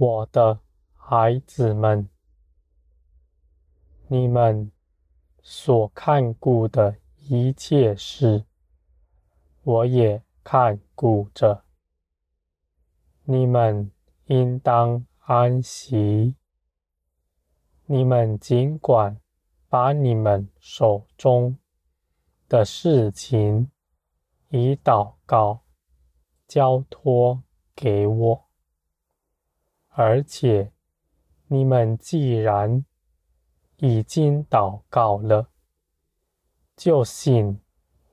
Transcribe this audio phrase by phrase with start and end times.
[0.00, 0.60] 我的
[0.92, 2.08] 孩子们，
[4.06, 4.70] 你们
[5.42, 6.98] 所看顾的
[7.28, 8.44] 一切事，
[9.64, 11.64] 我也看顾着。
[13.24, 13.90] 你们
[14.26, 16.36] 应当安息。
[17.86, 19.20] 你们尽管
[19.68, 21.58] 把你们手中
[22.48, 23.72] 的事情
[24.50, 25.64] 以祷告
[26.46, 27.42] 交托
[27.74, 28.47] 给我，
[30.00, 30.70] 而且
[31.48, 32.84] 你们既然
[33.78, 35.48] 已经祷告了，
[36.76, 37.58] 就信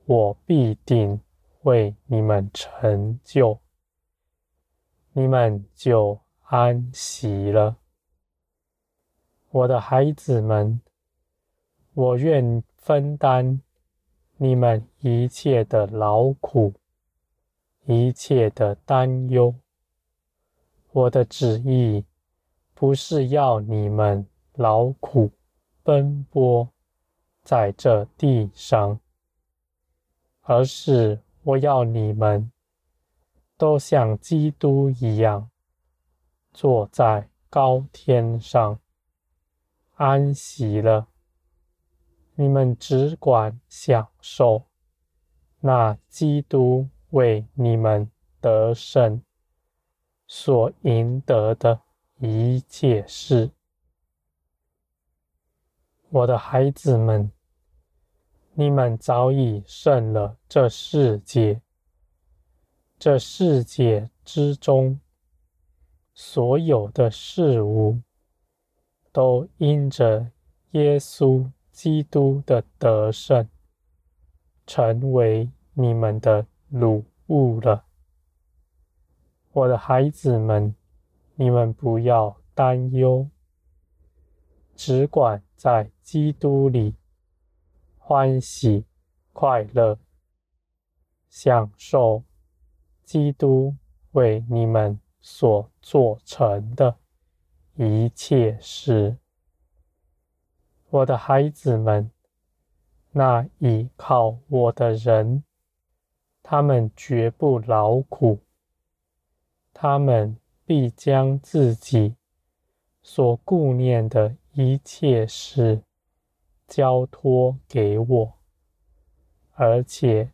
[0.04, 1.20] 我必定
[1.62, 3.60] 为你们成就。
[5.12, 7.76] 你们就安息了，
[9.50, 10.80] 我的孩子们，
[11.94, 13.62] 我愿分担
[14.38, 16.74] 你们一切的劳苦，
[17.84, 19.54] 一切的担忧。
[20.96, 22.06] 我的旨意
[22.72, 25.30] 不是要你们劳苦
[25.82, 26.66] 奔波
[27.42, 28.98] 在这地上，
[30.40, 32.50] 而是我要你们。
[33.58, 35.50] 都像基督一样，
[36.54, 38.78] 坐在高天上
[39.96, 41.08] 安息了。
[42.36, 44.64] 你们只管享受
[45.60, 49.22] 那基督为你们得胜
[50.26, 51.80] 所赢得的
[52.18, 53.50] 一切事。
[56.08, 57.30] 我的孩子们，
[58.54, 61.60] 你们早已胜了这世界。
[62.98, 64.98] 这世界之中，
[66.14, 68.00] 所有的事物，
[69.12, 70.30] 都因着
[70.70, 73.48] 耶稣基督的得胜，
[74.66, 77.85] 成为你们的掳物了。
[79.56, 80.74] 我的孩子们，
[81.34, 83.26] 你们不要担忧，
[84.74, 86.94] 只管在基督里
[87.96, 88.84] 欢喜
[89.32, 89.98] 快乐，
[91.30, 92.22] 享受。
[93.02, 93.74] 基督
[94.12, 96.98] 为你们所做成的
[97.76, 99.16] 一切事，
[100.90, 102.10] 我的孩子们，
[103.12, 105.44] 那倚靠我的人，
[106.42, 108.40] 他们绝不劳苦，
[109.78, 112.16] 他们必将自己
[113.02, 115.82] 所顾念的一切事
[116.66, 118.38] 交托给我，
[119.52, 120.30] 而且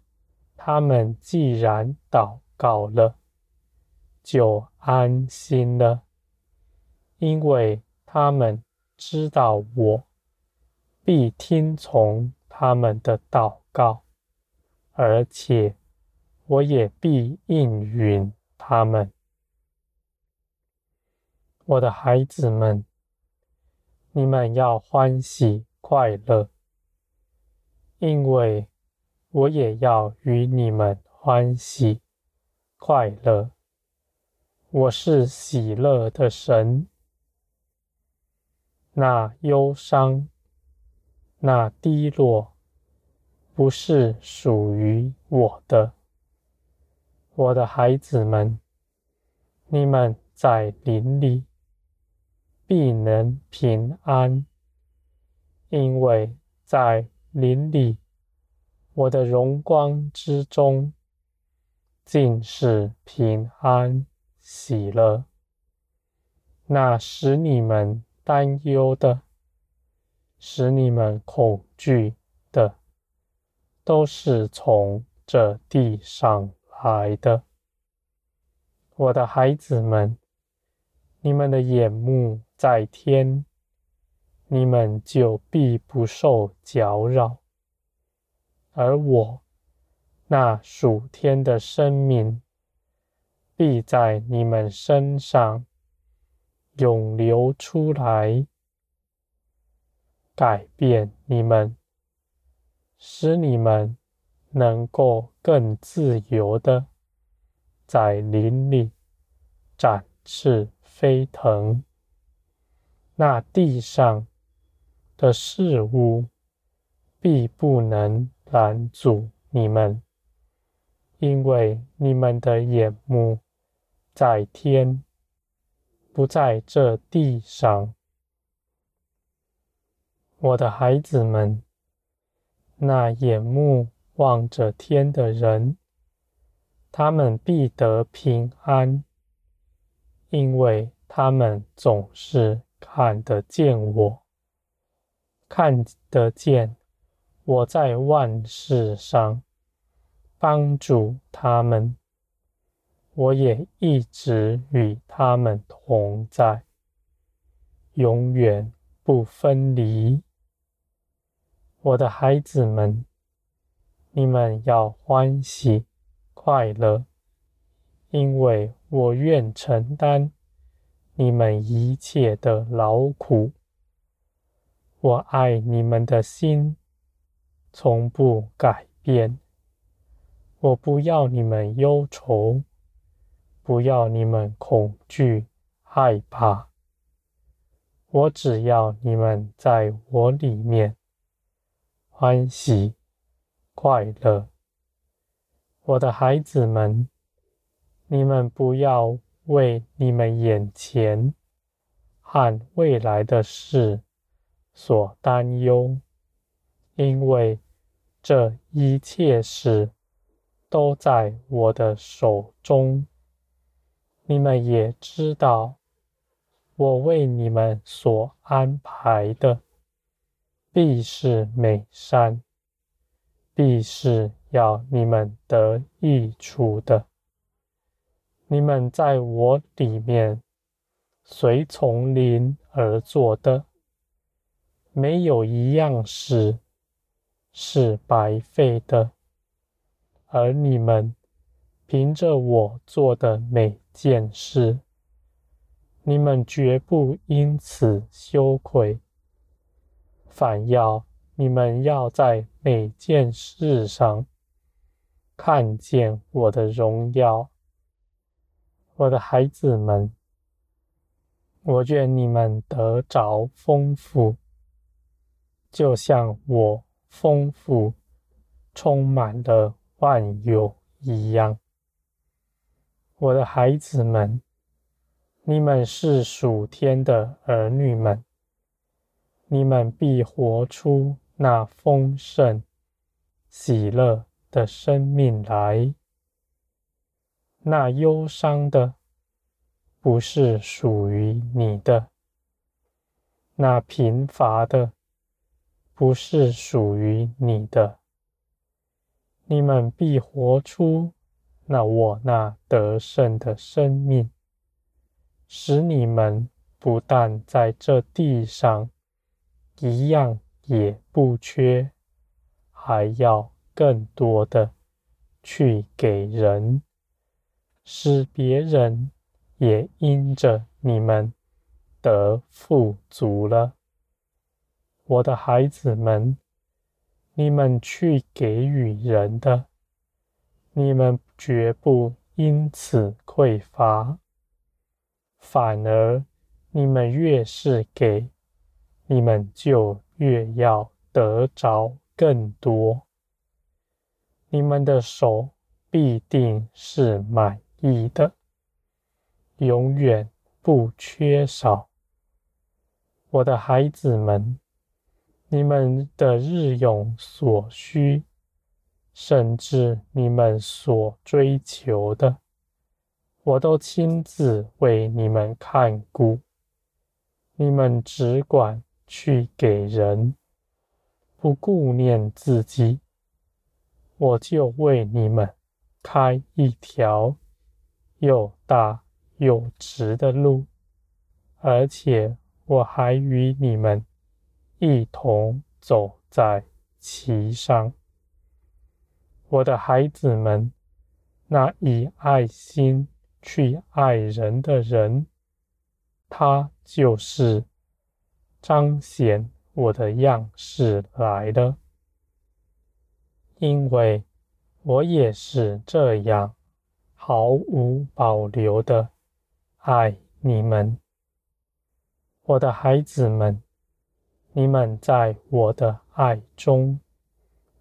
[0.56, 3.16] 他们既然祷告了，
[4.22, 6.04] 就安心了，
[7.18, 8.62] 因为他们
[8.96, 10.04] 知道我
[11.02, 14.04] 必听从他们的祷告，
[14.92, 15.74] 而且
[16.46, 19.10] 我也必应允他们。
[21.64, 22.84] 我的孩子们，
[24.10, 26.48] 你们要欢喜快乐，
[27.98, 28.66] 因为
[29.30, 32.00] 我也要与你们欢喜。
[32.76, 33.52] 快乐，
[34.70, 36.88] 我是喜乐的神。
[38.94, 40.28] 那忧伤、
[41.38, 42.54] 那低落，
[43.54, 45.92] 不是属于我的。
[47.36, 48.58] 我的孩子们，
[49.68, 51.44] 你们在林里
[52.74, 54.46] 必能平安，
[55.68, 56.34] 因为
[56.64, 57.98] 在灵里，
[58.94, 60.94] 我的荣光之中。
[62.02, 64.06] 尽是平安
[64.40, 65.26] 喜乐，
[66.64, 69.20] 那使你们担忧的，
[70.38, 72.14] 使你们恐惧
[72.50, 72.76] 的，
[73.84, 76.50] 都是从这地上
[76.82, 77.42] 来的。
[78.96, 80.16] 我的孩子们，
[81.20, 83.44] 你们的眼目在天，
[84.46, 87.38] 你们就必不受搅扰，
[88.70, 89.42] 而我。
[90.28, 92.40] 那属天的生命
[93.56, 95.66] 必在你们身上
[96.76, 98.46] 涌流出来，
[100.36, 101.76] 改变你们，
[102.96, 103.96] 使你们
[104.50, 106.86] 能够更自由的
[107.88, 108.92] 在林里
[109.76, 111.82] 展翅飞腾。
[113.16, 114.26] 那地上
[115.16, 116.26] 的事物
[117.20, 120.02] 必不能拦阻你们。
[121.18, 123.38] 因为你们的眼目
[124.12, 125.04] 在天，
[126.12, 127.94] 不在这地上。
[130.38, 131.62] 我的孩子们，
[132.76, 135.76] 那眼目望着天的人，
[136.90, 139.04] 他们必得平安，
[140.30, 144.22] 因为他们总是看得见我，
[145.48, 146.74] 看得见
[147.44, 149.40] 我在万事上
[150.36, 151.96] 帮助他们。
[153.14, 156.64] 我也一直与他们同在，
[157.94, 158.72] 永远
[159.04, 160.20] 不分离。
[161.82, 163.04] 我的孩子们，
[164.10, 165.84] 你们要欢喜
[166.34, 167.04] 快乐，
[168.10, 170.32] 因为我愿承担
[171.14, 173.52] 你们一切的劳苦。
[175.00, 176.76] 我爱你们的心，
[177.72, 179.38] 从不改变。
[180.60, 182.62] 我不要你们忧愁。
[183.64, 185.46] 不要你们恐惧
[185.82, 186.68] 害怕，
[188.08, 190.96] 我只要你们在我里面
[192.08, 192.96] 欢喜
[193.72, 194.48] 快乐。
[195.82, 197.08] 我的孩子们，
[198.08, 201.34] 你们不要为你们眼前
[202.20, 204.00] 和未来的事
[204.72, 205.98] 所担忧，
[206.94, 207.58] 因为
[208.22, 209.90] 这一切事
[210.68, 213.06] 都在我的手中。
[214.24, 215.74] 你们也知道，
[216.76, 219.60] 我为你们所安排的，
[220.72, 222.40] 必是美善，
[223.52, 227.04] 必是要你们得益处的。
[228.52, 230.42] 你们在我里面
[231.24, 233.64] 随从灵而做的，
[234.92, 236.58] 没有一样事
[237.50, 239.12] 是白费的，
[240.26, 241.14] 而你们
[241.86, 244.80] 凭着我做的每件事，
[246.02, 249.00] 你们绝不因此羞愧，
[250.26, 251.02] 反要
[251.36, 254.26] 你们要在每件事上
[255.38, 257.48] 看见我的荣耀。
[259.02, 260.12] 我的孩子们，
[261.62, 264.36] 我愿你们得着丰富，
[265.72, 267.94] 就像我丰富
[268.74, 271.58] 充满了万有一样。
[273.16, 274.40] 我的孩子们，
[275.42, 278.24] 你们是属天的儿女们，
[279.48, 282.62] 你们必活出那丰盛、
[283.48, 285.92] 喜乐的生命来。
[287.64, 288.94] 那忧伤的，
[290.00, 292.08] 不是属于你的；
[293.54, 294.92] 那贫乏的，
[295.94, 297.98] 不是属于你的。
[299.44, 301.12] 你们必活出。
[301.66, 304.30] 那我那得胜的生命，
[305.46, 308.90] 使你们不但在这地上
[309.78, 311.92] 一样也不缺，
[312.72, 314.72] 还要更多的
[315.42, 316.82] 去给人，
[317.84, 319.10] 使别人
[319.58, 321.32] 也因着你们
[322.00, 323.74] 得富足了。
[325.04, 326.38] 我的孩子们，
[327.34, 329.66] 你们去给予人的。
[330.74, 334.18] 你们绝不因此匮乏，
[335.38, 336.24] 反而
[336.70, 338.30] 你们越是给，
[339.06, 343.02] 你们就越要得着更多。
[344.48, 345.50] 你们的手
[345.90, 348.32] 必定是满溢的，
[349.58, 350.30] 永远
[350.62, 351.90] 不缺少。
[353.28, 354.58] 我的孩子们，
[355.48, 358.24] 你们的日用所需。
[359.14, 362.38] 甚至你们所追求的，
[363.42, 366.40] 我都亲自为你们看顾。
[367.56, 370.34] 你们只管去给人，
[371.36, 373.00] 不顾念自己，
[374.16, 375.54] 我就为你们
[376.02, 377.36] 开一条
[378.22, 379.02] 又大
[379.38, 380.64] 又直的路，
[381.58, 382.36] 而且
[382.66, 384.06] 我还与你们
[384.78, 386.64] 一同走在
[387.00, 387.92] 其上。
[389.48, 390.72] 我的孩子们，
[391.48, 393.08] 那以爱心
[393.42, 395.26] 去爱人的人，
[396.28, 397.64] 他就是
[398.60, 401.76] 彰显我的样式来的。
[403.58, 404.22] 因为
[404.84, 406.54] 我也是这样
[407.24, 409.08] 毫无保留的
[409.76, 410.98] 爱你们，
[412.42, 413.62] 我的孩子们，
[414.50, 416.98] 你们在我的爱中。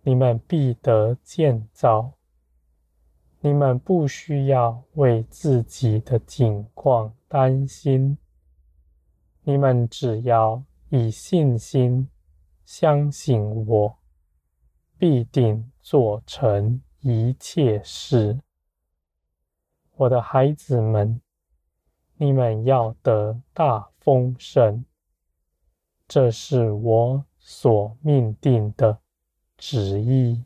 [0.04, 2.12] 你们必得建造，
[3.40, 8.16] 你们不需要为自己的境况担心，
[9.42, 12.08] 你们只要以信心
[12.64, 13.98] 相信我，
[15.00, 18.40] 必定做成一切事。
[20.02, 21.22] 我的孩子们，
[22.16, 24.84] 你们要得大丰盛，
[26.08, 28.98] 这是我所命定的
[29.58, 30.44] 旨意。